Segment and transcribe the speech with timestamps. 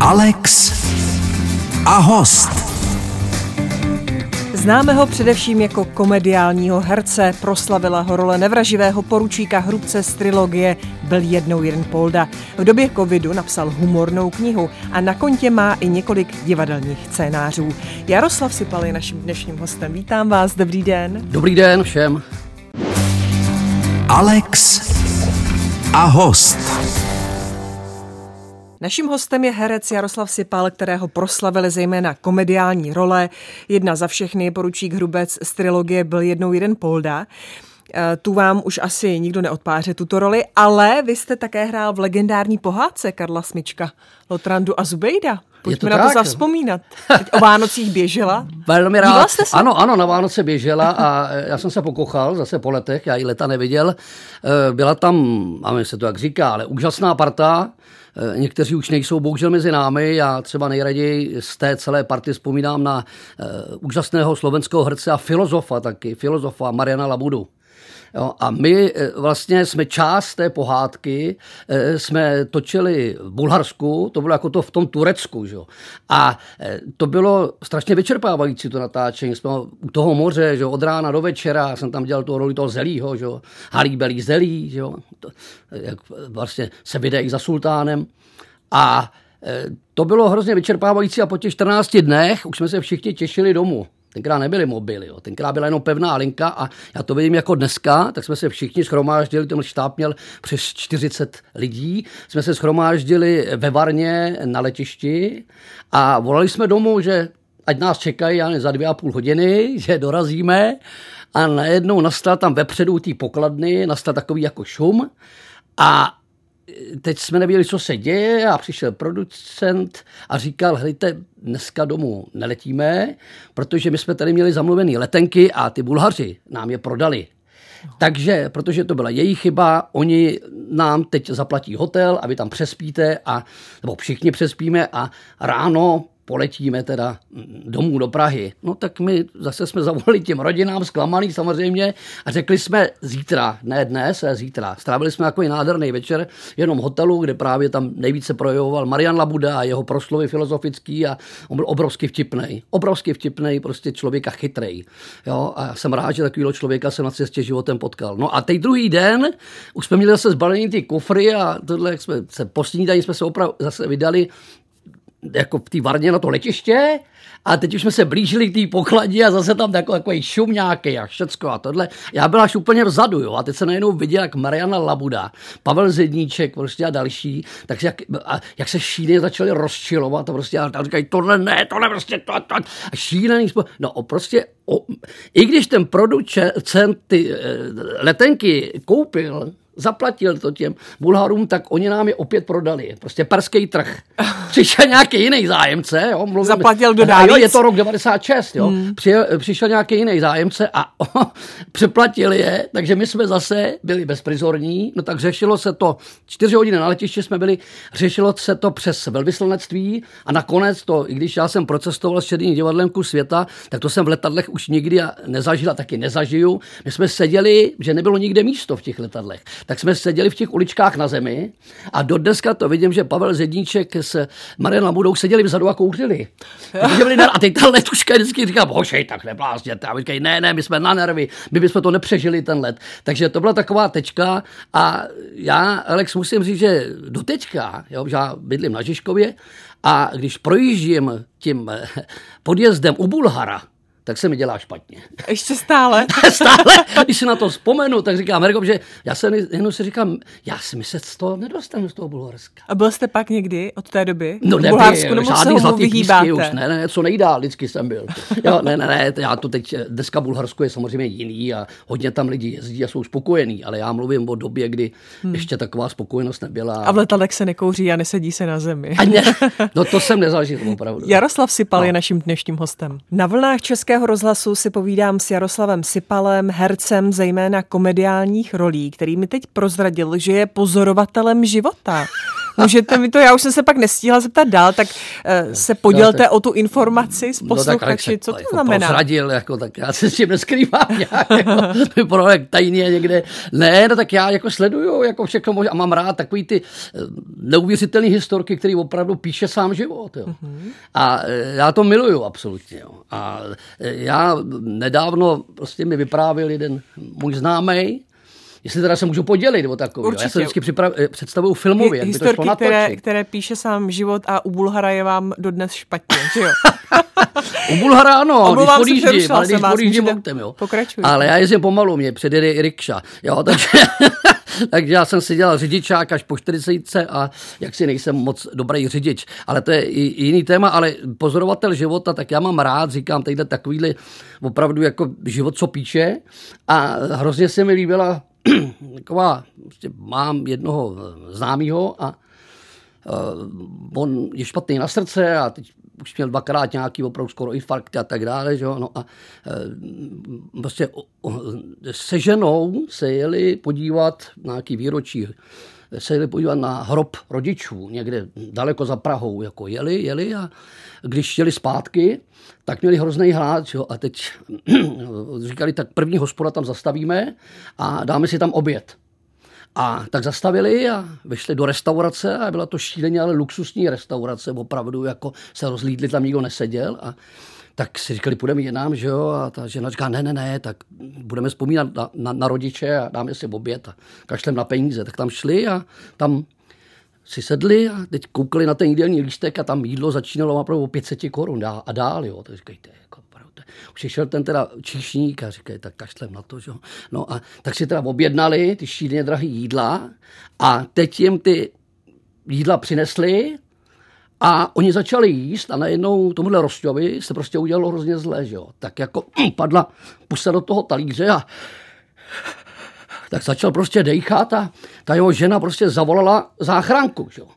[0.00, 0.72] Alex
[1.86, 2.48] a host.
[4.54, 11.20] Známe ho především jako komediálního herce, proslavila ho role nevraživého poručíka hrubce z trilogie Byl
[11.22, 12.28] jednou jeden Polda.
[12.58, 17.68] V době covidu napsal humornou knihu a na kontě má i několik divadelních scénářů.
[18.08, 19.92] Jaroslav Sipal je naším dnešním hostem.
[19.92, 21.20] Vítám vás, dobrý den.
[21.22, 22.22] Dobrý den všem.
[24.08, 24.80] Alex
[25.92, 26.89] a host.
[28.82, 33.28] Naším hostem je herec Jaroslav Sipal, kterého proslavili zejména komediální role.
[33.68, 37.26] Jedna za všechny, poručík Hrubec z trilogie Byl jednou jeden Polda.
[37.94, 41.98] Eh, tu vám už asi nikdo neodpáře tuto roli, ale vy jste také hrál v
[41.98, 43.92] legendární pohádce Karla Smička,
[44.30, 45.40] Lotrandu a Zubejda.
[45.62, 46.80] Pojďme to na to zavzpomínat.
[47.18, 48.46] Teď o Vánocích běžela.
[48.66, 49.30] Velmi rád.
[49.30, 49.56] Jste se?
[49.56, 53.24] Ano, ano, na Vánoce běžela a já jsem se pokochal zase po letech, já ji
[53.24, 53.94] leta neviděl.
[53.94, 57.70] Eh, byla tam, a se to jak říká, ale úžasná parta.
[58.16, 60.14] Eh, někteří už nejsou bohužel mezi námi.
[60.14, 63.04] Já třeba nejraději z té celé party vzpomínám na
[63.80, 67.48] úžasného slovenského herce a filozofa taky, filozofa Mariana Labudu.
[68.14, 71.36] Jo, a my eh, vlastně jsme část té pohádky,
[71.68, 75.46] eh, jsme točili v Bulharsku, to bylo jako to v tom Turecku.
[75.46, 75.56] Že?
[76.08, 79.36] A eh, to bylo strašně vyčerpávající to natáčení.
[79.36, 80.66] Jsme u toho moře, že?
[80.66, 83.26] od rána do večera, jsem tam dělal tu roli toho zelího, že?
[83.72, 84.82] halíbelí zelí, že?
[85.20, 85.28] To,
[85.70, 88.06] jak vlastně se vydej za sultánem.
[88.70, 89.12] A
[89.94, 93.86] to bylo hrozně vyčerpávající a po těch 14 dnech už jsme se všichni těšili domů.
[94.12, 95.20] Tenkrát nebyly mobily, jo.
[95.20, 98.84] tenkrát byla jenom pevná linka a já to vidím jako dneska, tak jsme se všichni
[98.84, 105.44] schromáždili, ten štáb měl přes 40 lidí, jsme se schromáždili ve Varně na letišti
[105.92, 107.28] a volali jsme domů, že
[107.66, 110.76] ať nás čekají já za dvě a půl hodiny, že dorazíme
[111.34, 115.10] a najednou nastal tam vepředu té pokladny, nastal takový jako šum
[115.76, 116.19] a
[117.02, 123.14] teď jsme nevěděli, co se děje a přišel producent a říkal, hejte, dneska domů neletíme,
[123.54, 127.26] protože my jsme tady měli zamluvené letenky a ty Bulhaři nám je prodali.
[127.98, 133.18] Takže, protože to byla jejich chyba, oni nám teď zaplatí hotel a vy tam přespíte,
[133.26, 133.44] a,
[133.82, 135.10] nebo všichni přespíme a
[135.40, 137.18] ráno poletíme teda
[137.64, 138.52] domů do Prahy.
[138.62, 143.84] No tak my zase jsme zavolali těm rodinám, zklamaný samozřejmě, a řekli jsme zítra, ne
[143.84, 144.76] dnes, ale zítra.
[144.78, 146.26] Strávili jsme takový nádherný večer
[146.56, 151.56] jenom hotelu, kde právě tam nejvíce projevoval Marian Labuda a jeho proslovy filozofický a on
[151.56, 152.62] byl obrovsky vtipný.
[152.70, 154.84] Obrovsky vtipný, prostě člověka chytrej.
[155.26, 158.16] Jo, a jsem rád, že takového člověka se na cestě životem potkal.
[158.16, 159.26] No a teď druhý den
[159.74, 163.14] už jsme měli zase zbalení ty kufry a tohle, jak jsme se po snídaní jsme
[163.14, 164.28] se opravdu zase vydali
[165.34, 166.98] jako v té Varně na to letiště
[167.44, 170.52] a teď už jsme se blížili k té pokladě a zase tam takový, takový šum
[170.52, 171.88] nějaký a všecko a tohle.
[172.12, 175.30] Já byl až úplně vzadu, jo, a teď se najednou viděl, jak Mariana Labuda,
[175.62, 180.58] Pavel Zedníček prostě a další, takže jak, a, jak se šíleně začali rozčilovat a prostě
[180.58, 182.54] a, a říkají, tohle ne, tohle prostě to, to,
[182.92, 183.46] a šílený
[183.78, 184.84] No o, prostě, o,
[185.34, 187.38] i když ten producent ty e,
[188.02, 192.94] letenky koupil, zaplatil to těm Bulharům, tak oni nám je opět prodali.
[192.98, 193.98] Prostě perský trh.
[194.50, 196.08] Přišel nějaký jiný zájemce.
[196.10, 198.56] Jo, mluvím, Zaplatil do jo, Je to rok 96.
[198.56, 198.66] Jo.
[198.66, 198.94] Hmm.
[198.94, 201.26] Přišel, přišel nějaký jiný zájemce a o,
[201.72, 204.92] přeplatili je, takže my jsme zase byli bezprizorní.
[204.96, 207.58] No tak řešilo se to, čtyři hodiny na letišti jsme byli,
[207.94, 212.54] řešilo se to přes velvyslanectví a nakonec to, i když já jsem procestoval s černým
[212.54, 216.60] divadlem ku světa, tak to jsem v letadlech už nikdy nezažil a taky nezažiju.
[216.84, 220.54] My jsme seděli, že nebylo nikde místo v těch letadlech tak jsme seděli v těch
[220.54, 221.52] uličkách na zemi
[221.92, 224.26] a do dneska to vidím, že Pavel Zedníček s
[224.58, 226.26] Marianem budou seděli vzadu a kouřili.
[227.32, 229.86] A teď ta letuška vždycky říká, bože, tak neblázněte.
[229.86, 232.76] A říkají, ne, ne, my jsme na nervy, my bychom to nepřežili ten let.
[233.04, 235.02] Takže to byla taková tečka a
[235.34, 239.34] já, Alex, musím říct, že do teďka, jo, já bydlím na Žižkově
[239.82, 241.70] a když projíždím tím
[242.42, 243.62] podjezdem u Bulhara,
[244.04, 244.98] tak se mi dělá špatně.
[245.28, 246.06] Ještě stále?
[246.30, 250.16] stále, když si na to vzpomenu, tak říkám, Merko, že já se jenom si říkám,
[250.46, 252.62] já si mi se z toho nedostanu, z toho Bulharska.
[252.68, 254.38] A byl jste pak někdy od té doby?
[254.42, 258.06] No nebyl, Bulharsku, nebo žádný zlatý písky už, ne, ne, co nejdál, vždycky jsem byl.
[258.44, 262.28] Jo, ne, ne, ne, já to teď, dneska Bulharsko je samozřejmě jiný a hodně tam
[262.28, 264.90] lidi jezdí a jsou spokojení, ale já mluvím o době, kdy
[265.22, 265.34] hmm.
[265.34, 266.74] ještě taková spokojenost nebyla.
[266.74, 268.96] A v letadlech se nekouří a nesedí se na zemi.
[268.98, 269.22] A ne,
[269.74, 271.06] no to jsem nezažil opravdu.
[271.06, 271.86] Jaroslav Sipal no.
[271.86, 272.98] je naším dnešním hostem.
[273.10, 279.16] Na vlnách Českého Českého rozhlasu si povídám s Jaroslavem Sipalem, hercem zejména komediálních rolí, který
[279.16, 282.04] mi teď prozradil, že je pozorovatelem života.
[282.56, 286.28] Můžete mi to, já už jsem se pak nestihla zeptat dál, tak uh, se podělte
[286.28, 288.86] o tu informaci s posluchači, no, tak, co to jako znamená?
[288.86, 291.30] Prozradil, jako, tak já se s tím neskrývám nějak,
[291.96, 293.22] jako, jak tajně někde.
[293.52, 296.62] Ne, no tak já jako sleduju jako všechno možná a mám rád takový ty
[297.36, 300.16] neuvěřitelné historky, které opravdu píše sám život.
[300.16, 300.26] Jo.
[300.26, 300.70] Mm-hmm.
[300.94, 301.22] A
[301.54, 302.78] já to miluju absolutně.
[302.78, 302.90] Jo.
[303.10, 303.40] A
[303.80, 308.00] já nedávno prostě mi vyprávěl jeden můj známý,
[308.64, 310.06] Jestli teda se můžu podělit o takový.
[310.06, 310.24] Určitě.
[310.24, 310.60] Já se vždycky
[310.96, 314.90] eh, představuju filmově, jak by to šlo které, které píše sám život a u Bulhara
[314.90, 316.48] je vám dodnes špatně, že jo?
[317.72, 320.52] u Bulhara ano, když podjíždím, ale když podjíždím autem, jo.
[320.58, 321.04] Pokračuj.
[321.06, 323.68] Ale já jezdím pomalu, mě předjede i rikša, jo, takže...
[324.70, 327.30] takže já jsem si dělal řidičák až po 40 a
[327.60, 329.26] jak si nejsem moc dobrý řidič.
[329.46, 333.44] Ale to je i jiný téma, ale pozorovatel života, tak já mám rád, říkám, tadyhle
[333.44, 333.94] takovýhle
[334.42, 336.16] opravdu jako život, co píše.
[336.68, 338.22] A hrozně se mi líbila
[338.94, 340.96] taková, prostě mám jednoho
[341.28, 342.18] známého a
[343.06, 345.72] uh, on je špatný na srdce a teď
[346.02, 348.76] už měl dvakrát nějaký opravdu skoro infarkt a tak dále, že jo?
[348.78, 350.88] No a uh, prostě
[351.22, 351.42] uh,
[351.90, 355.28] se ženou se jeli podívat na nějaký výročí
[355.98, 359.42] se jeli podívat na hrob rodičů někde daleko za Prahou.
[359.42, 360.50] Jako jeli, jeli a
[361.02, 362.20] když jeli zpátky,
[362.64, 363.64] tak měli hrozný hlad.
[363.74, 363.86] Jo?
[363.88, 364.22] A teď
[365.38, 367.34] říkali, tak první hospoda tam zastavíme
[367.78, 368.96] a dáme si tam oběd.
[369.74, 375.04] A tak zastavili a vyšli do restaurace a byla to šíleně, ale luxusní restaurace, opravdu
[375.04, 377.14] jako se rozlídli, tam nikdo neseděl a
[377.74, 379.28] tak si říkali, půjdeme jinam, že jo?
[379.28, 380.76] A ta žena říká, ne, ne, ne, tak
[381.18, 383.94] budeme vzpomínat na, na, na rodiče a dáme si oběd a
[384.26, 385.04] kašlem na peníze.
[385.04, 385.84] Tak tam šli a
[386.16, 386.44] tam
[387.24, 390.86] si sedli a teď koukali na ten jídelní lístek a tam jídlo začínalo opravdu o
[390.86, 392.42] 500 korun a dál, jo.
[392.42, 393.20] Tak říkají, jako
[393.94, 396.72] Přišel ten teda číšník a říkají, tak kašlem na to, že
[397.12, 400.10] No a tak si teda objednali ty šíleně drahé jídla
[400.58, 401.72] a teď jim ty
[402.48, 403.56] jídla přinesli
[404.40, 408.68] a oni začali jíst a najednou tomuhle Rosťovi se prostě udělalo hrozně zlé, že jo.
[408.78, 409.24] Tak jako
[409.56, 409.92] padla
[410.28, 411.46] pusa do toho talíře a
[413.30, 414.70] tak začal prostě dejchat a
[415.04, 417.48] ta jeho žena prostě zavolala záchranku, že jo.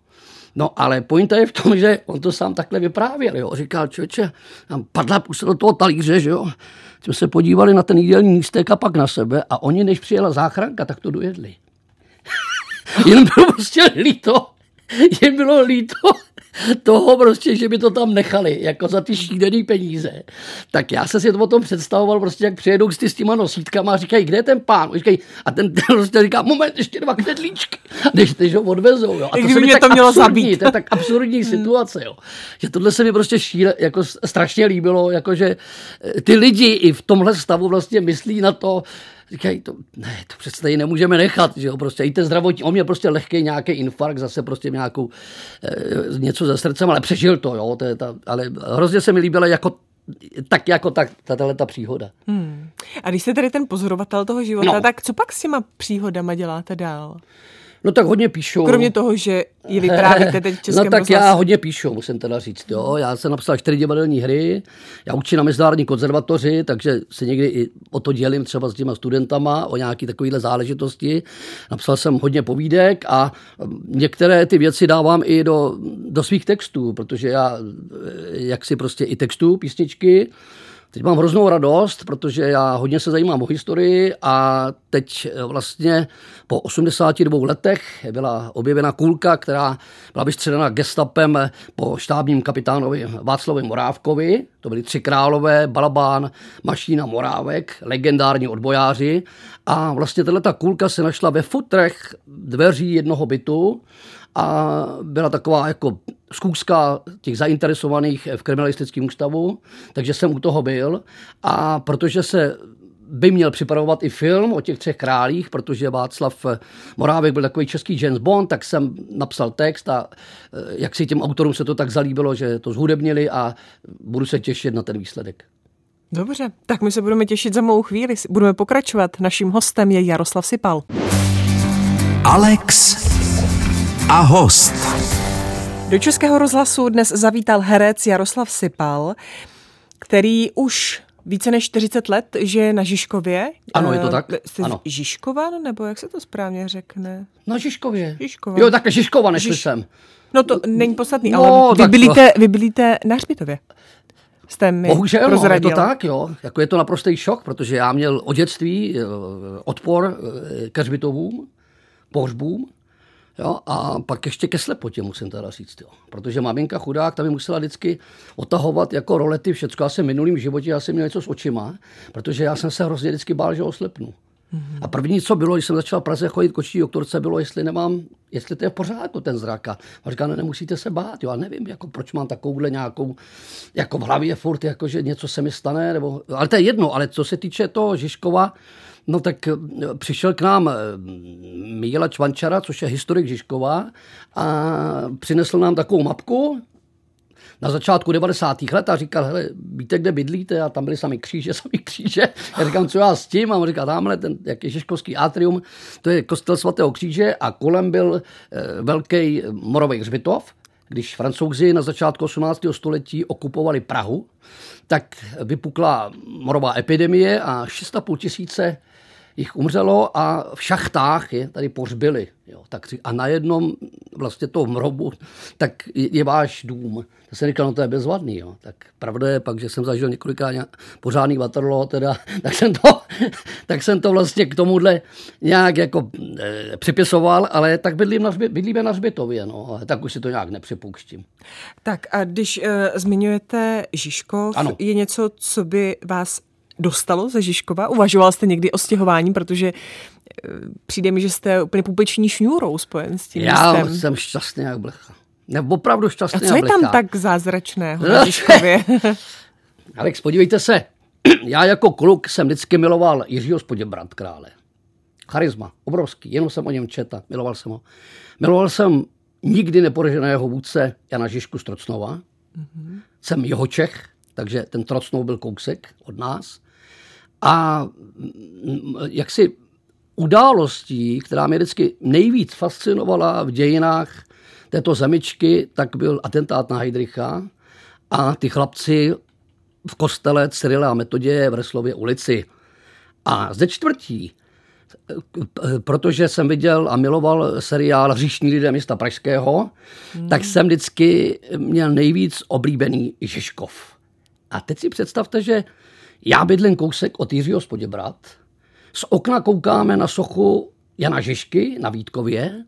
[0.56, 3.52] No ale pointa je v tom, že on to sám takhle vyprávěl, jo.
[3.54, 4.32] Říkal, člověče,
[4.68, 6.48] tam padla pusa do toho talíře, že jo.
[7.04, 10.32] Jsme se podívali na ten jídelní místek a pak na sebe a oni, než přijela
[10.32, 11.56] záchranka, tak to dojedli.
[13.06, 14.50] Jen bylo prostě líto,
[15.22, 15.96] jen bylo líto,
[16.84, 20.24] toho prostě, že by to tam nechali, jako za ty šílený peníze.
[20.72, 23.94] Tak já jsem si to potom představoval, prostě jak přijedou s, ty, s těma nosítkama
[23.94, 24.92] a říkají, kde je ten pán?
[24.94, 27.78] Říkají, a ten, ten prostě říká, moment, ještě dva knedlíčky,
[28.14, 29.20] než teď ho odvezou.
[29.20, 29.30] Jo.
[29.32, 30.60] A to se mě to mělo absurdní, zabít.
[30.60, 31.50] To je tak absurdní hmm.
[31.50, 32.16] situace, jo.
[32.60, 35.56] Že tohle se mi prostě šíle, jako strašně líbilo, jako že
[36.04, 38.84] eh, ty lidi i v tomhle stavu vlastně myslí na to,
[39.32, 42.72] říkají, to, ne, to přece tady nemůžeme nechat, že jo, prostě i ten zdravotní, on
[42.74, 45.10] měl prostě lehký nějaký infarkt, zase prostě nějakou,
[45.64, 49.20] e, něco ze srdcem, ale přežil to, jo, to je ta, ale hrozně se mi
[49.20, 49.76] líbila jako
[50.48, 52.10] tak jako tak, tato ta příhoda.
[52.28, 52.70] Hmm.
[53.04, 54.82] A když jste tady ten pozorovatel toho života, no.
[54.82, 57.18] tak co pak s těma příhodama děláte dál?
[57.84, 58.64] No tak hodně píšu.
[58.64, 61.24] Kromě toho, že je vyprávíte teď v Českém No tak rozhlasu.
[61.24, 62.66] já hodně píšu, musím teda říct.
[62.72, 62.96] Jo.
[62.98, 64.64] Já jsem napsal čtyři divadelní hry,
[65.06, 68.96] já učím na Mezinárodní konzervatoři, takže se někdy i o to dělím třeba s těma
[68.96, 71.24] studentama, o nějaké takovéhle záležitosti.
[71.72, 73.32] Napsal jsem hodně povídek a
[73.88, 75.78] některé ty věci dávám i do,
[76.10, 77.58] do svých textů, protože já
[78.32, 80.30] jak si prostě i textu písničky,
[80.94, 86.08] Teď mám hroznou radost, protože já hodně se zajímám o historii a teď vlastně
[86.48, 89.78] po 82 letech byla objevena kulka, která
[90.14, 94.46] byla vystřelena gestapem po štábním kapitánovi Václavi Morávkovi.
[94.62, 96.32] To byli tři králové, Balabán,
[96.64, 99.24] Mašína, Morávek, legendární odbojáři.
[99.66, 103.82] A vlastně tato kulka se našla ve futrech dveří jednoho bytu
[104.36, 105.98] a byla taková jako
[106.32, 109.60] zkouška těch zainteresovaných v kriminalistickém ústavu,
[109.94, 111.04] takže jsem u toho byl
[111.44, 112.58] a protože se
[113.08, 116.46] by měl připravovat i film o těch třech králích, protože Václav
[116.98, 121.22] Morávek byl takový český James Bond, tak jsem napsal text a eh, jak si těm
[121.22, 123.56] autorům se to tak zalíbilo, že to zhudebnili a
[124.00, 125.44] budu se těšit na ten výsledek.
[126.12, 128.16] Dobře, tak my se budeme těšit za mou chvíli.
[128.30, 129.20] Budeme pokračovat.
[129.20, 130.84] Naším hostem je Jaroslav Sipal.
[132.24, 133.13] Alex
[134.10, 134.74] a host.
[135.90, 139.14] Do Českého rozhlasu dnes zavítal herec Jaroslav Sipal,
[140.00, 143.52] který už více než 40 let žije na Žižkově.
[143.74, 144.26] Ano, je to tak.
[144.46, 144.82] Jste ano.
[144.86, 147.26] Žižkovan, nebo jak se to správně řekne?
[147.48, 148.18] Na Žižkově.
[148.20, 148.62] Žižkovan.
[148.62, 149.62] Jo, tak Žižkova, než Žiž...
[149.62, 149.86] jsem.
[150.34, 153.60] No to není podstatný, no, ale vy bylíte, vy bylíte na Hřbitově.
[154.48, 156.30] Jste mi Bohužel, no, je to tak, jo.
[156.44, 159.04] Jako je to naprostý šok, protože já měl od dětství eh,
[159.64, 160.18] odpor
[160.66, 161.48] eh, ke hřbitovům,
[162.12, 162.70] pohřbům
[163.40, 165.88] Jo, a pak ještě ke slepotě musím teda říct, jo.
[166.10, 168.00] protože maminka chudák tam mi musela vždycky
[168.36, 169.84] otahovat jako rolety, všecko.
[169.84, 171.76] Já jsem v minulým životě, já jsem měl něco s očima,
[172.12, 174.14] protože já jsem se hrozně vždycky bál, že oslepnu.
[174.54, 174.80] Mm-hmm.
[174.82, 178.02] A první, co bylo, když jsem začal v Praze chodit kočí doktorce, bylo, jestli nemám,
[178.32, 179.68] jestli to je v pořádku ten zrak.
[179.68, 183.16] A říká, ne, nemusíte se bát, jo, a nevím, jako proč mám takovouhle nějakou,
[183.74, 186.94] jako v hlavě furt, jako že něco se mi stane, nebo, ale to je jedno,
[186.94, 188.54] ale co se týče toho Žižkova,
[189.08, 189.54] No tak eh,
[189.98, 190.74] přišel k nám eh,
[191.74, 193.92] Míla Čvančara, což je historik Žižkova,
[194.36, 194.46] a
[195.20, 196.62] přinesl nám takovou mapku,
[197.64, 198.62] na začátku 90.
[198.62, 200.62] let a říkal, hele, víte, kde bydlíte?
[200.62, 202.22] A tam byly sami kříže, sami kříže.
[202.58, 203.52] Já říkám, co já s tím?
[203.52, 205.62] A on říká, tamhle ten, jak je Žižkovský atrium,
[206.02, 210.54] to je kostel svatého kříže a kolem byl e, velký morový hřbitov.
[210.90, 212.62] Když francouzi na začátku 18.
[212.72, 214.26] století okupovali Prahu,
[214.88, 218.78] tak vypukla morová epidemie a 6,5 tisíce
[219.38, 222.28] jich umřelo a v šachtách je tady pohřbili.
[222.48, 223.74] Jo, tak a na jednom
[224.18, 225.12] vlastně toho mrobu,
[225.58, 227.06] tak je, je váš dům.
[227.30, 228.38] To jsem říkal, no to je bezvadný.
[228.38, 228.56] Jo.
[228.62, 230.68] Tak pravda je pak, že jsem zažil několikrát
[231.00, 233.02] pořádný Waterloo, teda, tak, jsem to,
[233.68, 235.02] tak jsem to vlastně k tomuhle
[235.42, 240.14] nějak jako e, připisoval, ale tak bydlím na, bydlíme na Hřbitově, no, ale tak už
[240.14, 241.26] si to nějak nepřipouštím.
[241.84, 244.76] Tak a když e, zmiňujete Žižkov, ano.
[244.80, 246.42] je něco, co by vás
[246.80, 247.88] dostalo ze Žižkova?
[247.88, 250.50] Uvažoval jste někdy o stěhování, protože eh,
[250.86, 253.98] přijde mi, že jste úplně pupeční šňůrou spojen s tím Já místem.
[253.98, 255.14] jsem šťastný jak blecha.
[255.48, 258.84] Ne, opravdu šťastný A co je tam tak zázračného na Žižkově?
[259.98, 260.86] Alex, podívejte se.
[261.44, 264.50] Já jako kluk jsem vždycky miloval Jiřího Spoděbrat krále.
[265.32, 267.82] Charisma, obrovský, jenom jsem o něm četl, miloval jsem ho.
[268.40, 269.04] Miloval jsem
[269.44, 272.18] nikdy neporaženého vůdce Jana Žižku z Trocnova.
[272.18, 273.02] Mm-hmm.
[273.22, 276.60] Jsem jeho Čech, takže ten Trocnov byl kousek od nás.
[277.46, 277.88] A
[278.64, 279.52] mm, jaksi
[280.16, 284.24] událostí, která mě vždycky nejvíc fascinovala v dějinách
[284.70, 287.48] této zemičky, tak byl atentát na Heidricha
[288.12, 289.16] a ty chlapci
[289.88, 292.46] v kostele Cyrila a Metodě v Reslově ulici.
[293.26, 294.32] A zde čtvrtí,
[295.84, 299.70] protože jsem viděl a miloval seriál Hříšní lidé města Pražského,
[300.14, 300.30] hmm.
[300.30, 303.74] tak jsem vždycky měl nejvíc oblíbený Žižkov.
[304.52, 305.64] A teď si představte, že
[306.26, 308.16] já bydlím kousek od Jiřího Spoděbrat,
[308.94, 312.64] z okna koukáme na sochu Jana Žižky na Vítkově,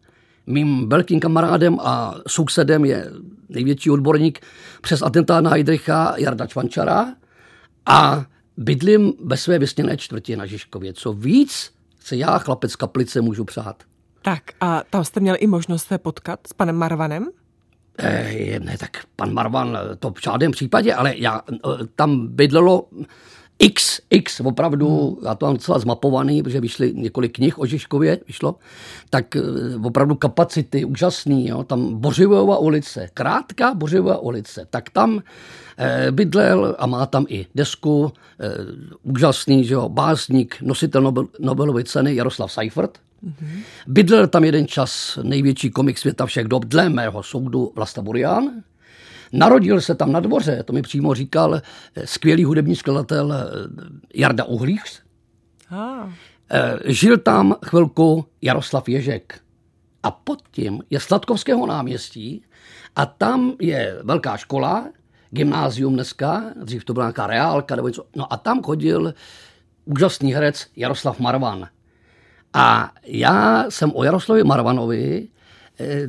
[0.48, 3.12] mým velkým kamarádem a sousedem je
[3.50, 4.40] největší odborník
[4.82, 7.14] přes atentát na Heidricha Jarda Čvančara
[7.86, 8.26] a
[8.58, 10.94] bydlím ve své vysněné čtvrti na Žižkově.
[10.94, 13.84] Co víc se já, chlapec kaplice, můžu přát.
[14.22, 17.30] Tak a tam jste měl i možnost se potkat s panem Marvanem?
[18.00, 21.58] Eh, ne, tak pan Marvan to v žádném případě, ale já, eh,
[21.96, 22.88] tam bydlelo
[23.60, 25.26] X, X, opravdu, hmm.
[25.28, 28.56] já to mám docela zmapovaný, protože vyšly několik knih o Žižkově, vyšlo,
[29.10, 29.42] tak eh,
[29.84, 35.22] opravdu kapacity úžasný, jo, tam Bořivojova ulice, krátká Bořivojova ulice, tak tam
[35.78, 38.50] eh, bydlel a má tam i desku, eh,
[39.04, 43.62] úžasný, že jo, básník, nositel Nobel, Nobelovy ceny Jaroslav Seifert, mm-hmm.
[43.88, 48.52] bydlel tam jeden čas největší komik světa všech dob, dle mého soudu Vlasta Burian,
[49.34, 53.46] Narodil se tam na dvoře, to mi přímo říkal eh, skvělý hudební skladatel eh,
[54.16, 55.02] Jarda Uhlíř.
[55.72, 56.10] Ah.
[56.86, 59.40] Žil tam chvilku Jaroslav Ježek.
[60.04, 62.44] A pod tím je Sladkovského náměstí
[62.96, 64.88] a tam je velká škola,
[65.30, 68.06] gymnázium dneska, dřív to byla nějaká reálka nebo něco.
[68.16, 69.14] No a tam chodil
[69.86, 71.68] úžasný herec Jaroslav Marvan.
[72.54, 75.28] A já jsem o Jaroslavě Marvanovi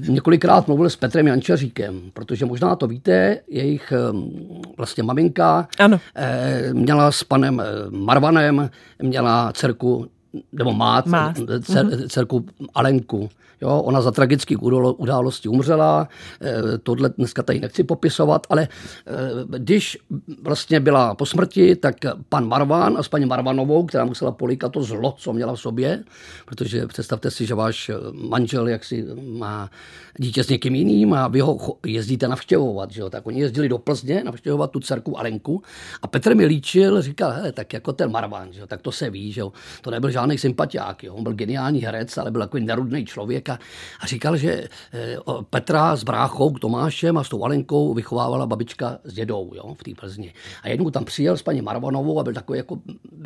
[0.09, 4.31] několikrát mluvil s Petrem Jančaříkem, protože možná to víte, jejich ehm,
[4.77, 6.01] vlastně maminka ano.
[6.15, 8.71] Eh, měla s panem eh, Marvanem,
[9.03, 10.07] měla dcerku,
[10.53, 11.35] nebo má, má.
[11.61, 12.09] Dcer, mhm.
[12.09, 13.29] dcerku Alenku.
[13.61, 16.09] Jo, ona za tragický události umřela,
[16.41, 18.69] eh, tohle dneska tady nechci popisovat, ale
[19.07, 19.99] eh, když
[20.43, 21.97] vlastně byla po smrti, tak
[22.29, 26.05] pan Marvan a s paní Marvanovou, která musela políkat to zlo, co měla v sobě,
[26.47, 29.71] protože představte si, že váš manžel jaksi má
[30.19, 33.11] dítě s někým jiným a vy ho jezdíte navštěvovat, že jo?
[33.11, 35.63] tak oni jezdili do Plzně navštěvovat tu dcerku Alenku
[36.03, 38.67] a Petr mi líčil, říkal, hele, tak jako ten Marvan, že jo?
[38.67, 39.53] tak to se ví, že jo?
[39.81, 41.15] to nebyl žádný sympatiák, jo?
[41.15, 43.59] on byl geniální herec, ale byl takový nerudný člověk člověka
[44.01, 45.17] a říkal, že eh,
[45.51, 49.91] Petra s bráchou, Tomášem a s tou Alenkou vychovávala babička s dědou jo, v té
[50.01, 50.33] Plzni.
[50.63, 52.79] A jednou tam přijel s paní Marvanovou a byl takový jako,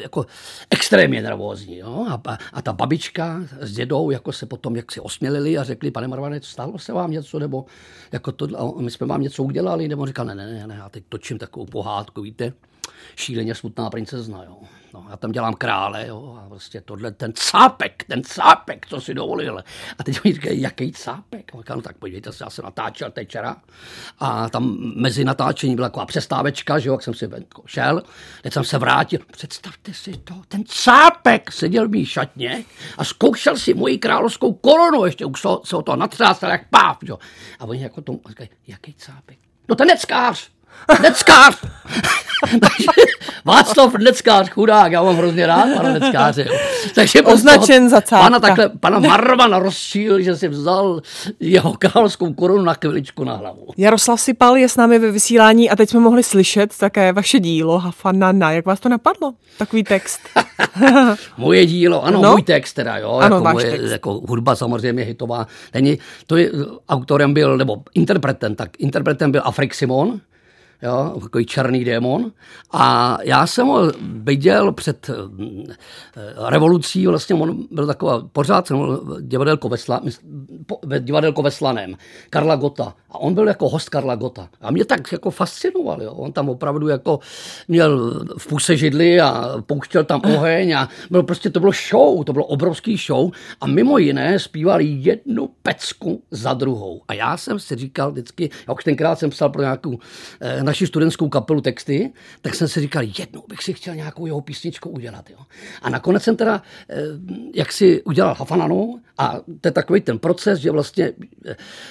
[0.02, 0.26] jako
[0.70, 1.78] extrémně nervózní.
[1.78, 2.06] Jo?
[2.08, 6.08] A, a, ta babička s dědou jako se potom jak si osmělili a řekli, pane
[6.08, 7.64] Marvane, stalo se vám něco, nebo
[8.12, 8.46] jako to,
[8.80, 12.22] my jsme vám něco udělali, nebo říkal, ne, ne, ne, já teď točím takovou pohádku,
[12.22, 12.52] víte,
[13.16, 14.56] šíleně smutná princezna, jo.
[14.94, 19.14] No, já tam dělám krále, jo, a prostě tohle, ten cápek, ten cápek, co si
[19.14, 19.64] dovolil.
[19.98, 21.52] A teď mi říkají, jaký cápek?
[21.58, 23.56] Říkám, no tak podívejte se, já jsem natáčel tečera
[24.18, 27.28] a tam mezi natáčení byla taková přestávečka, že jo, jak jsem si
[27.66, 28.02] šel,
[28.42, 32.64] teď jsem se vrátil, představte si to, ten cápek seděl v mý šatně
[32.98, 37.18] a zkoušel si moji královskou korunu, ještě už se o to natřásal jak páv, jo.
[37.58, 39.38] A oni jako tomu říkají, jaký cápek?
[39.68, 40.50] No ten neckář,
[41.02, 41.56] neckář!
[43.44, 46.46] Václav Neckář, chudák, já mám hrozně rád pana Neckáře.
[46.48, 46.58] Jo.
[46.94, 48.24] Takže Označen za cápka.
[48.24, 51.00] Pana, takhle, pana Marvana rozšíl, že si vzal
[51.40, 53.66] jeho královskou korunu na chviličku na hlavu.
[53.76, 57.78] Jaroslav Sipal je s námi ve vysílání a teď jsme mohli slyšet také vaše dílo
[57.78, 58.52] Hafanana.
[58.52, 59.32] Jak vás to napadlo?
[59.58, 60.20] Takový text.
[61.36, 62.30] moje dílo, ano, no?
[62.30, 63.12] můj text teda, jo.
[63.12, 63.90] Ano, jako, moje, text.
[63.90, 65.46] jako hudba samozřejmě hitová.
[65.74, 66.50] Není, to je,
[66.88, 70.20] autorem byl, nebo interpretem, tak interpretem byl Afrik Simon,
[70.82, 72.32] jo, takový černý démon.
[72.72, 79.68] A já jsem ho viděl před eh, revolucí, vlastně on byl taková, pořád jsem divadelko
[79.68, 80.00] ve, Sla,
[80.84, 81.96] ve divadelko ve Slaném,
[82.30, 82.94] Karla Gota.
[83.10, 84.48] A on byl jako host Karla Gota.
[84.60, 86.12] A mě tak jako fascinoval, jo.
[86.12, 87.18] On tam opravdu jako
[87.68, 92.32] měl v puse židli a pouštěl tam oheň a bylo prostě, to bylo show, to
[92.32, 97.02] bylo obrovský show a mimo jiné zpívali jednu pecku za druhou.
[97.08, 99.98] A já jsem si říkal vždycky, já už tenkrát jsem psal pro nějakou
[100.40, 102.12] eh, naši studentskou kapelu texty,
[102.42, 105.30] tak jsem si říkal, jednou bych si chtěl nějakou jeho písničku udělat.
[105.30, 105.38] Jo.
[105.82, 107.02] A nakonec jsem teda, eh,
[107.54, 111.12] jak si udělal Hafananu, a to je takový ten proces, že vlastně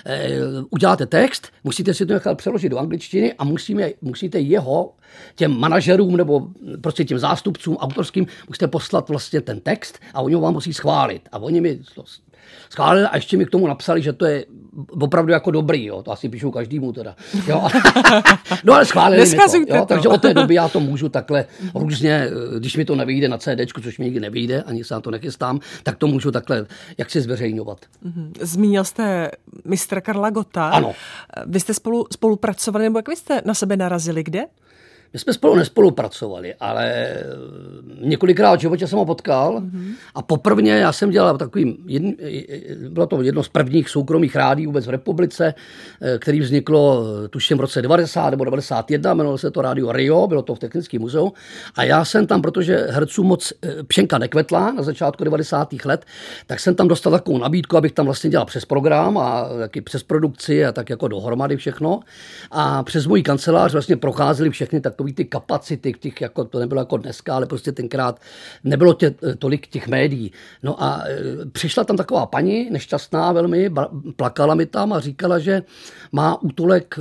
[0.05, 0.38] eh,
[0.69, 4.93] uděláte text, musíte si to nechat přeložit do angličtiny a musíme, musíte jeho
[5.36, 6.48] těm manažerům nebo
[6.81, 11.21] prostě těm zástupcům autorským musíte poslat vlastně ten text a oni ho vám musí schválit.
[11.31, 12.03] A oni mi to
[12.69, 14.45] schválili a ještě mi k tomu napsali, že to je
[15.01, 16.03] opravdu jako dobrý, jo.
[16.03, 17.15] to asi píšu každému teda.
[17.48, 17.67] Jo.
[18.63, 19.86] no ale schválili mi to, jo.
[19.86, 21.45] takže od té doby já to můžu takhle
[21.75, 25.12] různě, když mi to nevyjde na CD, což mi nikdy nevyjde, ani se na to
[25.12, 26.65] nechystám, tak to můžu takhle
[26.98, 27.79] jak si zveřejňovat.
[28.01, 28.33] Mhm.
[28.41, 29.31] Zmínil jste
[29.65, 30.69] mistra Karla Gota.
[30.69, 30.93] Ano.
[31.45, 34.45] Vy jste spolu, spolupracovali, nebo jak vy jste na sebe narazili, kde?
[35.13, 37.15] My jsme spolu nespolupracovali, ale
[38.01, 39.93] několikrát v životě jsem ho potkal mm-hmm.
[40.15, 42.09] a poprvé já jsem dělal takový, jedn,
[42.89, 45.53] bylo to jedno z prvních soukromých rádí vůbec v republice,
[46.01, 50.41] eh, který vzniklo tuším v roce 90 nebo 91, jmenovalo se to rádio Rio, bylo
[50.41, 51.33] to v Technickém muzeu
[51.75, 55.73] a já jsem tam, protože herců moc eh, pšenka nekvetla na začátku 90.
[55.85, 56.05] let,
[56.47, 60.03] tak jsem tam dostal takovou nabídku, abych tam vlastně dělal přes program a taky přes
[60.03, 61.99] produkci a tak jako dohromady všechno
[62.51, 66.81] a přes můj kancelář vlastně procházeli všechny tak takový ty kapacity, těch, jako, to nebylo
[66.81, 68.21] jako dneska, ale prostě tenkrát
[68.63, 70.32] nebylo tě, tolik těch médií.
[70.63, 73.69] No a e, přišla tam taková paní, nešťastná velmi,
[74.15, 75.63] plakala mi tam a říkala, že
[76.12, 76.99] má útulek,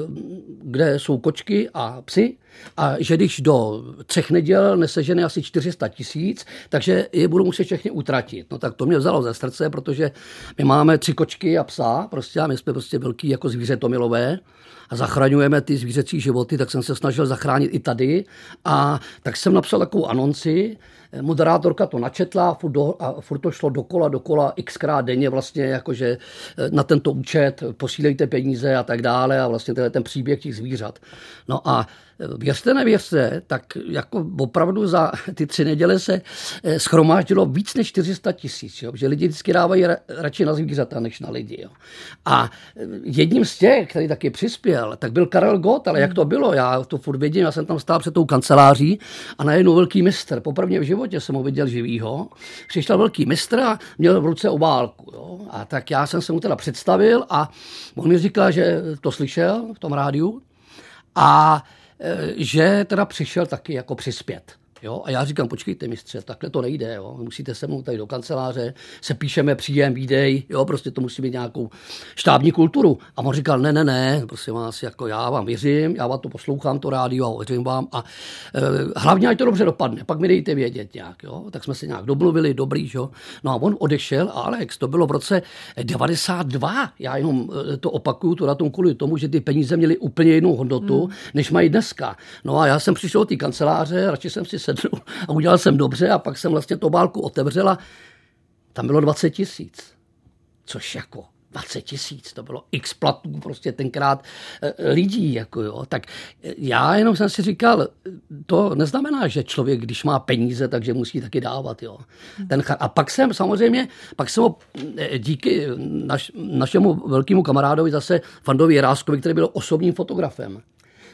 [0.62, 2.36] kde jsou kočky a psy,
[2.76, 7.90] a že když do třech neděl nesežene asi 400 tisíc, takže je budou muset všechny
[7.90, 8.46] utratit.
[8.50, 10.10] No tak to mě vzalo ze srdce, protože
[10.58, 14.38] my máme tři kočky a psa, prostě a my jsme prostě velký jako zvířetomilové
[14.90, 18.24] a zachraňujeme ty zvířecí životy, tak jsem se snažil zachránit i tady.
[18.64, 20.76] A tak jsem napsal takovou anonci,
[21.20, 26.18] moderátorka to načetla furt do, a furt to šlo dokola, dokola xkrát denně vlastně jakože
[26.58, 30.98] eh, na tento účet posílejte peníze a tak dále a vlastně ten příběh těch zvířat.
[31.48, 31.86] No a
[32.38, 36.20] věřte, nevěřte, tak jako opravdu za ty tři neděle se
[36.62, 41.30] eh, schromáždilo víc než 400 tisíc, že lidi vždycky dávají radši na zvířata, než na
[41.30, 41.62] lidi.
[41.62, 41.70] Jo.
[42.24, 46.24] A eh, jedním z těch, který taky přispěl, tak byl Karel Gott, ale jak to
[46.24, 48.98] bylo, já to furt vidím, já jsem tam stál před tou kanceláří
[49.38, 52.28] a najednou velký mistr, poprvé v životě jsem ho viděl živýho,
[52.68, 55.10] přišel velký mistr a měl v ruce obálku.
[55.14, 55.40] Jo.
[55.50, 57.50] A tak já jsem se mu teda představil a
[57.96, 60.42] on mi říkal, že to slyšel v tom rádiu
[61.14, 61.62] a
[62.36, 64.52] že teda přišel taky jako přispět.
[64.82, 65.02] Jo?
[65.04, 66.94] A já říkám, počkejte mistře, takhle to nejde.
[66.94, 67.16] Jo?
[67.18, 70.64] Musíte se mnou tady do kanceláře, se píšeme příjem, výdej, jo?
[70.64, 71.70] prostě to musí mít nějakou
[72.16, 72.98] štábní kulturu.
[73.16, 76.28] A on říkal, ne, ne, ne, prosím vás, jako já vám věřím, já vám to
[76.28, 78.04] poslouchám, to rádio a věřím vám a
[78.54, 78.60] e,
[78.96, 81.22] hlavně, ať to dobře dopadne, pak mi dejte vědět nějak.
[81.22, 81.44] Jo?
[81.50, 83.10] Tak jsme se nějak domluvili, dobrý, jo?
[83.44, 85.42] No a on odešel a Alex, to bylo v roce
[85.82, 89.96] 92, já jenom eh, to opakuju, to na tom kvůli tomu, že ty peníze měly
[89.96, 91.14] úplně jinou hodnotu, hmm.
[91.34, 92.16] než mají dneska.
[92.44, 94.96] No a já jsem přišel do té kanceláře, radši jsem si sedl
[95.28, 97.78] a udělal jsem dobře a pak jsem vlastně to bálku otevřela.
[98.72, 99.92] Tam bylo 20 tisíc,
[100.64, 104.24] což jako 20 tisíc, to bylo x platů prostě tenkrát
[104.62, 105.84] e, lidí, jako jo.
[105.88, 106.06] Tak
[106.58, 107.88] já jenom jsem si říkal,
[108.46, 111.98] to neznamená, že člověk, když má peníze, takže musí taky dávat, jo.
[112.48, 114.58] Ten, a pak jsem samozřejmě, pak jsem ho
[115.18, 120.62] díky naš, našemu velkému kamarádovi zase Fandovi Ráskovi, který byl osobním fotografem,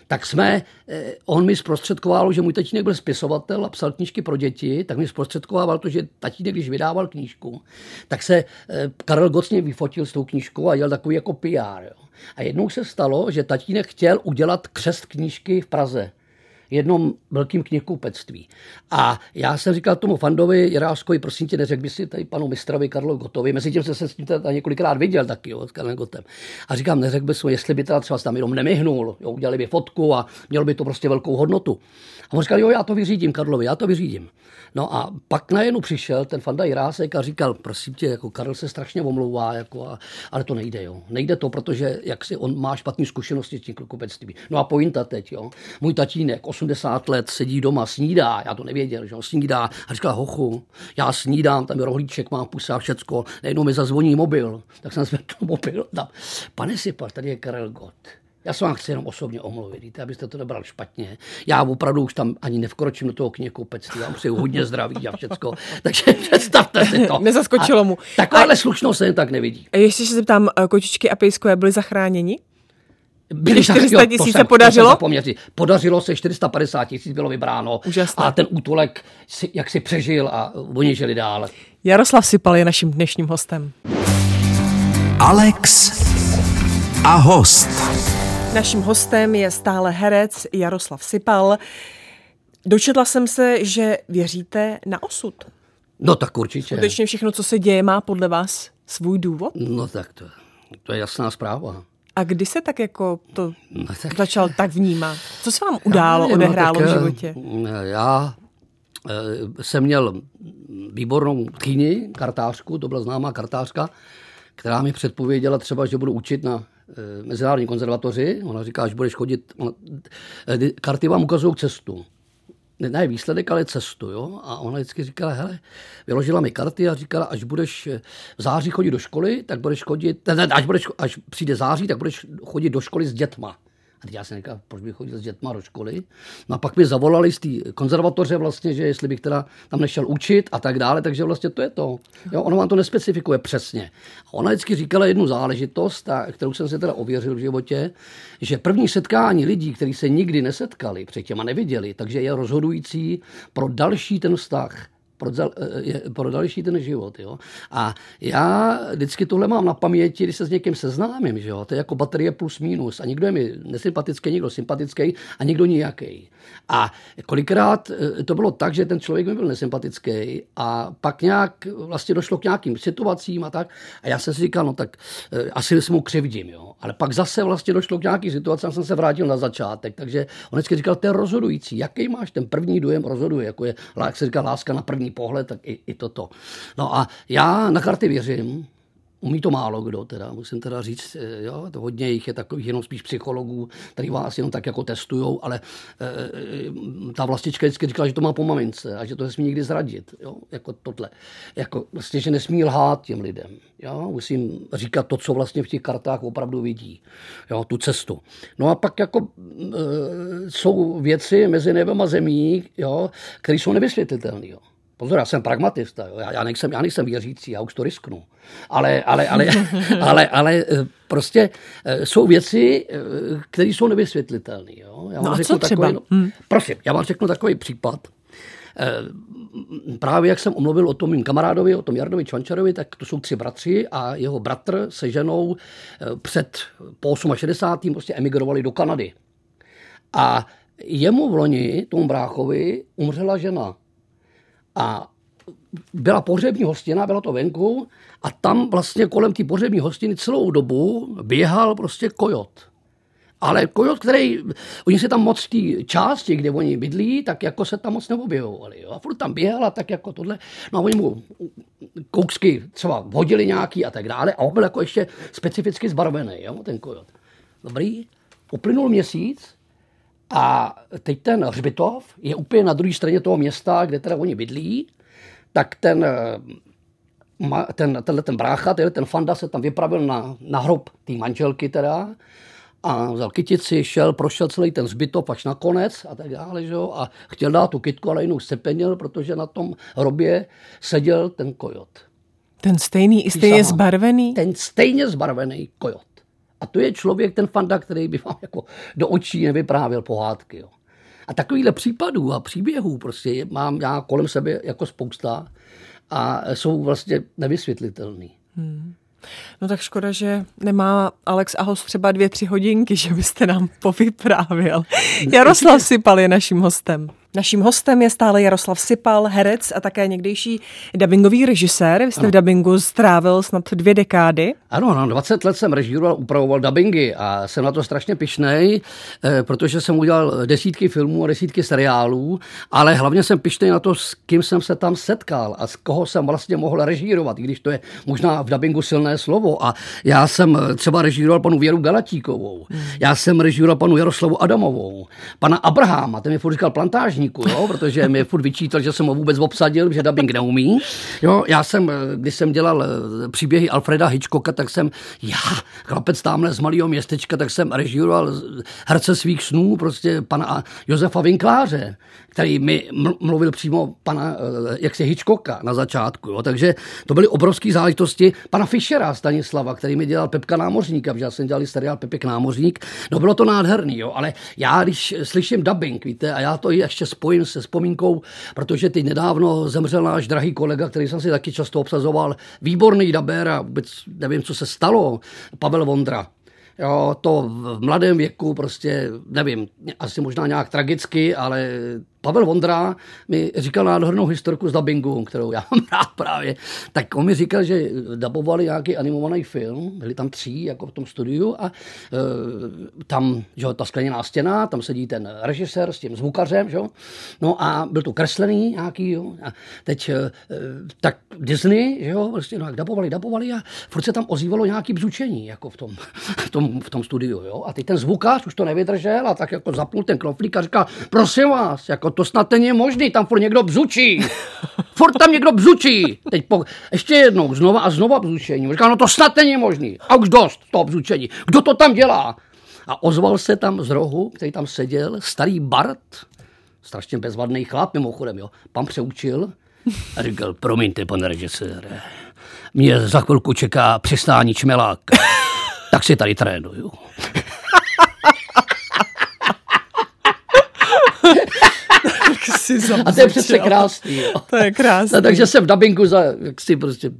[0.09, 4.37] tak jsme, eh, on mi zprostředkoval, že můj tatínek byl spisovatel a psal knížky pro
[4.37, 7.63] děti, tak mi zprostředkoval to, že tatínek, když vydával knížku,
[8.09, 11.83] tak se eh, Karel Gocně vyfotil s tou knížkou a dělal takový jako PR.
[11.85, 12.05] Jo.
[12.37, 16.13] A jednou se stalo, že tatínek chtěl udělat křest knížky v Praze
[16.75, 18.49] jednom velkým knihkupectví.
[18.91, 22.89] A já jsem říkal tomu Fandovi Jiráskovi, prosím tě, neřekl by si tady panu mistrovi
[22.89, 25.97] Karlu Gotovi, mezi tím jsem se s tím teda několikrát viděl taky, jo, s Karlem
[25.97, 26.25] Gotem.
[26.69, 29.67] A říkám, neřekl by si, jestli by teda třeba tam jenom nemyhnul, jo, udělali by
[29.67, 31.79] fotku a mělo by to prostě velkou hodnotu.
[32.31, 34.29] A on říkal, jo, já to vyřídím Karlovi, já to vyřídím.
[34.75, 38.69] No a pak najednou přišel ten Fanda Jirásek a říkal, prosím tě, jako Karel se
[38.69, 39.99] strašně omlouvá, jako a,
[40.33, 41.03] ale to nejde, jo.
[41.11, 43.75] Nejde to, protože jak si on má špatné zkušenosti s tím.
[44.51, 45.51] No a pointa teď, jo.
[45.81, 50.15] Můj tatínek, 80 let, sedí doma, snídá, já to nevěděl, že on snídá a říkal,
[50.15, 50.65] hochu,
[50.97, 55.25] já snídám, tam je rohlíček, mám pusa, všecko, najednou mi zazvoní mobil, tak jsem zvedl
[55.41, 56.09] mobil, tam,
[56.55, 57.95] pane Sipar, tady je Karel Gott
[58.47, 61.19] já se vám chci jenom osobně omluvit, víte, abyste to nebral špatně.
[61.47, 65.55] Já opravdu už tam ani nevkročím do toho knihkoupectví, já přeju hodně zdraví a všecko.
[65.83, 67.19] Takže představte si to.
[67.23, 67.99] Nezaskočilo mu.
[68.17, 68.57] Takováhle a...
[68.57, 69.69] slušnost se jen tak nevidí.
[69.73, 72.39] A ještě se zeptám, eh, kočičky a pejskové byly zachráněni?
[73.43, 74.99] Byli 400 tisíc se podařilo?
[75.55, 77.81] Podařilo se, 450 tisíc bylo vybráno.
[77.87, 78.25] Úžasné.
[78.25, 81.47] A ten útulek, si, jak si přežil a oni žili dál.
[81.85, 83.73] Jaroslav Sipal je naším dnešním hostem.
[85.19, 85.93] Alex
[87.05, 87.69] a host.
[88.55, 91.57] Naším hostem je stále herec Jaroslav Sipal.
[92.67, 95.35] Dočetla jsem se, že věříte na osud.
[96.01, 96.75] No tak určitě.
[96.75, 99.53] Skutečně všechno, co se děje, má podle vás svůj důvod?
[99.55, 100.25] No tak to,
[100.83, 101.83] to je jasná zpráva.
[102.17, 104.17] A kdy se tak jako to no, tak...
[104.17, 105.19] začal tak vnímat?
[105.43, 107.35] Co se vám událo, já, odehrálo no, tak, v životě?
[107.83, 108.35] Já
[109.11, 110.23] e, jsem měl
[110.93, 113.91] výbornou tchýni, kartářku, to byla známá kartářka,
[114.55, 119.15] která mi předpověděla třeba, že budu učit na Eh, mezinárodní konzervatoři, ona říká, až budeš
[119.15, 119.73] chodit, ona,
[120.49, 122.05] eh, karty vám ukazují cestu.
[122.79, 124.11] Ne, ne výsledek, ale cestu.
[124.11, 124.41] Jo?
[124.43, 125.59] A ona vždycky říkala, hele,
[126.07, 128.01] vyložila mi karty a říkala, až budeš eh,
[128.39, 131.99] v září chodit do školy, tak budeš chodit, ne, až, budeš, až přijde září, tak
[131.99, 133.59] budeš chodit do školy s dětma.
[134.05, 136.03] A teď já jsem říkal, proč bych chodil s dětma do školy.
[136.49, 140.09] No a pak mi zavolali z té konzervatoře vlastně, že jestli bych teda tam nešel
[140.09, 141.99] učit a tak dále, takže vlastně to je to.
[142.33, 143.91] Jo, ono vám to nespecifikuje přesně.
[144.27, 147.91] A ona vždycky říkala jednu záležitost, a, kterou jsem si teda ověřil v životě,
[148.41, 153.69] že první setkání lidí, kteří se nikdy nesetkali předtím a neviděli, takže je rozhodující pro
[153.69, 155.31] další ten vztah pro,
[155.87, 157.19] eh, pro další ten život.
[157.19, 157.39] Jo.
[157.71, 161.39] A já vždycky tohle mám na paměti, když se s někým seznámím.
[161.39, 161.65] Že jo.
[161.65, 163.01] To je jako baterie plus minus.
[163.01, 166.29] A někdo je mi nesympatický, někdo sympatický a někdo nijaký.
[166.69, 166.93] A
[167.27, 172.15] kolikrát eh, to bylo tak, že ten člověk mi byl nesympatický a pak nějak vlastně
[172.15, 173.69] došlo k nějakým situacím a tak.
[174.03, 174.97] A já jsem si říkal, no tak
[175.33, 176.49] eh, asi se mu křivdím.
[176.49, 176.73] Jo.
[176.81, 179.95] Ale pak zase vlastně došlo k nějaký situaci a jsem se vrátil na začátek.
[179.95, 181.79] Takže on vždycky říkal, to je rozhodující.
[181.79, 185.47] Jaký máš ten první dojem rozhoduje, jako je, jak se říká, láska na první pohled,
[185.47, 186.31] tak i, i toto.
[186.79, 188.67] No a já na karty věřím,
[189.25, 192.67] Umí to málo kdo, teda, musím teda říct, eh, jo, to hodně jich je takových
[192.67, 195.61] jenom spíš psychologů, který vás jenom tak jako testujou, ale
[196.01, 199.63] e, ta vlastička vždycky říkala, že to má po mamince a že to nesmí nikdy
[199.63, 201.11] zradit, jo, jako tohle.
[201.57, 203.51] Jako vlastně, že nesmí lhát těm lidem,
[203.83, 207.01] jo, musím říkat to, co vlastně v těch kartách opravdu vidí,
[207.51, 208.21] jo, tu cestu.
[208.59, 214.49] No a pak jako e, jsou věci mezi nebem a zemí, jo, které jsou nevysvětlitelné,
[214.49, 214.59] jo.
[215.05, 216.19] Pozor, já jsem pragmatista, jo.
[216.19, 218.23] Já, já, nejsem, já nejsem věřící, já už to risknu.
[218.71, 219.47] Ale, ale, ale,
[220.01, 221.51] ale, ale eh, prostě
[221.85, 222.97] eh, jsou věci, eh,
[223.51, 224.73] které jsou nevysvětlitelné.
[224.77, 225.11] Jo.
[225.13, 225.87] Já vám no a co třeba?
[225.87, 226.31] Takový, no, hmm.
[226.49, 228.09] Prosím, já vám řeknu takový případ.
[229.99, 233.21] Právě jak jsem omluvil o tom mým kamarádovi, o tom Jardovi Čvančarovi, tak to jsou
[233.21, 235.57] tři bratři a jeho bratr se ženou
[236.23, 236.59] před
[237.01, 237.93] po 68.
[237.93, 239.13] prostě emigrovali do Kanady.
[240.13, 240.47] A
[240.85, 243.77] jemu v loni, tomu bráchovi, umřela žena.
[244.75, 245.11] A
[245.93, 247.89] byla pohřební hostina, byla to venku
[248.23, 252.51] a tam vlastně kolem té pohřební hostiny celou dobu běhal prostě kojot.
[253.41, 254.39] Ale kojot, který,
[254.87, 258.83] oni se tam moc té části, kde oni bydlí, tak jako se tam moc neobjevovali.
[258.83, 258.91] Jo?
[258.91, 260.39] A furt tam běhala tak jako tohle.
[260.73, 261.23] No a oni mu
[262.11, 264.33] kousky třeba hodili nějaký a tak dále.
[264.33, 266.55] A on byl jako ještě specificky zbarvený, jo?
[266.55, 267.07] ten kojot.
[267.65, 268.07] Dobrý.
[268.53, 269.55] Uplynul měsíc
[270.31, 274.87] a teď ten hřbitov je úplně na druhé straně toho města, kde teda oni bydlí,
[275.53, 276.39] tak ten, eh,
[277.75, 281.69] ten, tenhle ten brácha, tenhle ten fanda se tam vypravil na, na hrob té manželky
[281.69, 282.09] teda
[282.83, 286.73] a vzal kytici, šel, prošel celý ten zbytov až na konec a tak dále, že
[286.73, 290.47] jo, a chtěl dát tu kytku, ale jinou sepenil, protože na tom hrobě
[290.81, 291.89] seděl ten kojot.
[292.61, 294.35] Ten stejný, i stejně zbarvený?
[294.35, 296.14] Ten stejně zbarvený kojot.
[296.65, 298.65] A to je člověk, ten fanda, který by vám jako
[298.97, 300.59] do očí nevyprávěl pohádky.
[300.59, 300.69] Jo.
[301.29, 305.47] A takovýhle případů a příběhů prostě mám já kolem sebe jako spousta
[306.11, 308.31] a jsou vlastně nevysvětlitelný.
[308.57, 308.95] Hmm.
[309.63, 314.83] No tak škoda, že nemá Alex Ahos třeba dvě, tři hodinky, že byste nám povyprávěl.
[315.33, 317.11] Jaroslav Sipal je naším hostem.
[317.37, 320.61] Naším hostem je stále Jaroslav Sipal, herec a také někdejší
[320.95, 322.05] dubbingový režisér.
[322.07, 322.29] Vy jste ano.
[322.29, 324.55] v dubbingu strávil snad dvě dekády.
[324.71, 328.81] Ano, no, 20 let jsem režíroval, upravoval dubbingy a jsem na to strašně pišnej,
[329.25, 333.95] eh, protože jsem udělal desítky filmů a desítky seriálů, ale hlavně jsem pišnej na to,
[333.95, 337.61] s kým jsem se tam setkal a z koho jsem vlastně mohl režírovat, i když
[337.61, 339.65] to je možná v dubbingu silné slovo.
[339.65, 342.83] A já jsem třeba režíroval panu Věru Galatíkovou, hmm.
[343.01, 345.07] já jsem režíroval panu Jaroslavu Adamovou,
[345.39, 349.15] pana Abraháma, ten mi říkal plantážní dubbingníku, jo, protože mi furt vyčítal, že jsem ho
[349.15, 350.79] vůbec obsadil, že dubbing neumí.
[351.23, 354.91] Jo, já jsem, když jsem dělal eh, příběhy Alfreda Hitchcocka, tak jsem,
[355.23, 355.37] já,
[355.85, 358.33] chlapec tamhle z malého městečka, tak jsem režíroval
[358.87, 361.97] herce svých snů, prostě pana Josefa Vinkláře,
[362.29, 362.89] který mi
[363.21, 366.31] mluvil přímo pana, eh, jak se Hitchcocka na začátku.
[366.31, 366.43] Jo.
[366.43, 366.75] Takže
[367.07, 371.47] to byly obrovské záležitosti pana Fischera Stanislava, který mi dělal Pepka Námořníka, protože já jsem
[371.47, 372.79] dělal seriál Pepek Námořník.
[373.11, 377.07] No bylo to nádherný, jo, ale já, když slyším dubbing, víte, a já to ještě
[377.15, 378.23] spojím se vzpomínkou,
[378.55, 383.49] protože teď nedávno zemřel náš drahý kolega, který jsem si taky často obsazoval, výborný daber
[383.49, 385.21] a vůbec nevím, co se stalo,
[385.59, 386.27] Pavel Vondra.
[386.79, 391.69] Jo, to v mladém věku prostě, nevím, asi možná nějak tragicky, ale
[392.25, 392.97] Pavel Vondra
[393.29, 396.57] mi říkal nádhernou historku z dubbingu, kterou já mám rád právě.
[396.93, 401.07] Tak on mi říkal, že dabovali nějaký animovaný film, byli tam tři jako v tom
[401.07, 401.71] studiu a e,
[403.07, 406.79] tam, že ta skleněná stěna, tam sedí ten režisér s tím zvukařem, že?
[407.41, 409.33] no a byl to kreslený nějaký, jo?
[409.43, 409.53] a
[409.85, 410.31] teď e,
[411.01, 413.57] tak Disney, že jo, prostě no, dabovali, dabovali a
[413.91, 415.91] furt se tam ozývalo nějaký bzučení, jako v tom,
[416.39, 417.65] v tom, v tom studiu, jo?
[417.67, 420.87] a teď ten zvukař už to nevydržel a tak jako zapnul ten knoflík a říkal,
[421.11, 424.21] prosím vás, jako to snad není možný, tam furt někdo bzučí.
[424.95, 426.19] Furt tam někdo bzučí.
[426.31, 428.71] Teď po, ještě jednou, znova a znova bzučení.
[428.71, 429.99] Říkal, no to snad není možný.
[430.09, 431.31] A už dost toho bzučení.
[431.47, 432.37] Kdo to tam dělá?
[432.87, 435.99] A ozval se tam z rohu, který tam seděl, starý Bart,
[436.83, 438.51] strašně bezvadný chlap mimochodem, jo.
[438.73, 439.53] Pan přeučil
[440.17, 442.01] a říkal, promiňte, pane režisére,
[442.75, 444.99] mě za chvilku čeká přistání čmelák,
[445.91, 446.93] tak si tady trénuju.
[453.05, 454.17] A to je přece krásný.
[454.17, 454.33] Jo.
[454.51, 455.17] To je krásný.
[455.17, 457.11] No, takže jsem v dabingu za, jak si prostě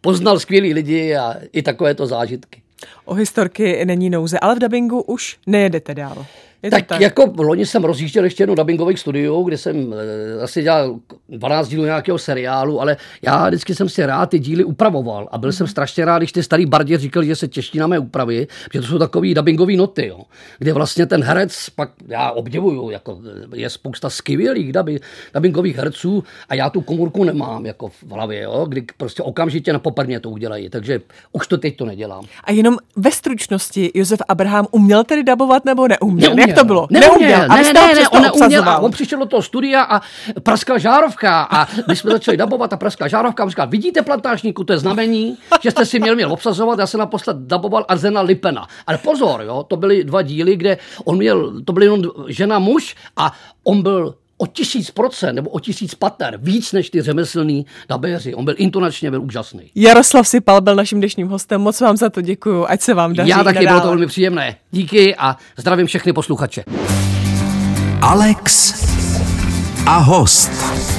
[0.00, 2.62] poznal skvělý lidi a i takovéto zážitky.
[3.04, 6.26] O historky není nouze, ale v dabingu už nejedete dál.
[6.64, 9.94] Je tak, tak jako loni jsem rozjížděl ještě jednou dubbingový studio, kde jsem
[10.38, 10.96] e, asi dělal
[11.28, 15.48] 12 dílů nějakého seriálu, ale já vždycky jsem si rád ty díly upravoval a byl
[15.48, 15.52] mm.
[15.52, 18.80] jsem strašně rád, když ty starý bardě říkali, že se těší na mé úpravy, že
[18.80, 20.20] to jsou takové dubbingové noty, jo,
[20.58, 23.18] kde vlastně ten herec, pak já obdivuju, jako
[23.54, 24.72] je spousta skvělých
[25.34, 29.78] dubbingových herců a já tu komůrku nemám jako v hlavě, jo, kdy prostě okamžitě na
[29.78, 31.00] poprmě to udělají, takže
[31.32, 32.24] už to teď to nedělám.
[32.44, 36.34] A jenom ve stručnosti Josef Abraham uměl tedy dabovat nebo neuměl?
[36.34, 36.86] neuměl to bylo?
[36.90, 37.48] Neuměl, neuměl.
[37.48, 38.68] ne, ne, ne, on neuměl.
[38.68, 40.00] a on přišel do toho studia a
[40.42, 41.42] praskla žárovka.
[41.50, 45.36] A my jsme začali dabovat a praskla žárovka a říkal, vidíte plantážníku, to je znamení,
[45.62, 48.66] že jste si měl, měl obsazovat, já jsem naposled daboval Arzena Lipena.
[48.86, 52.96] Ale pozor, jo, to byly dva díly, kde on měl, to byl jenom žena muž
[53.16, 53.32] a
[53.64, 58.34] on byl o tisíc procent nebo o tisíc pater víc než ty řemeslní dabéři.
[58.34, 59.70] On byl intonačně byl úžasný.
[59.74, 61.60] Jaroslav Sipal byl naším dnešním hostem.
[61.60, 62.66] Moc vám za to děkuju.
[62.68, 63.30] Ať se vám daří.
[63.30, 64.56] Já taky, bylo to velmi příjemné.
[64.70, 66.64] Díky a zdravím všechny posluchače.
[68.00, 68.74] Alex
[69.86, 70.93] a host.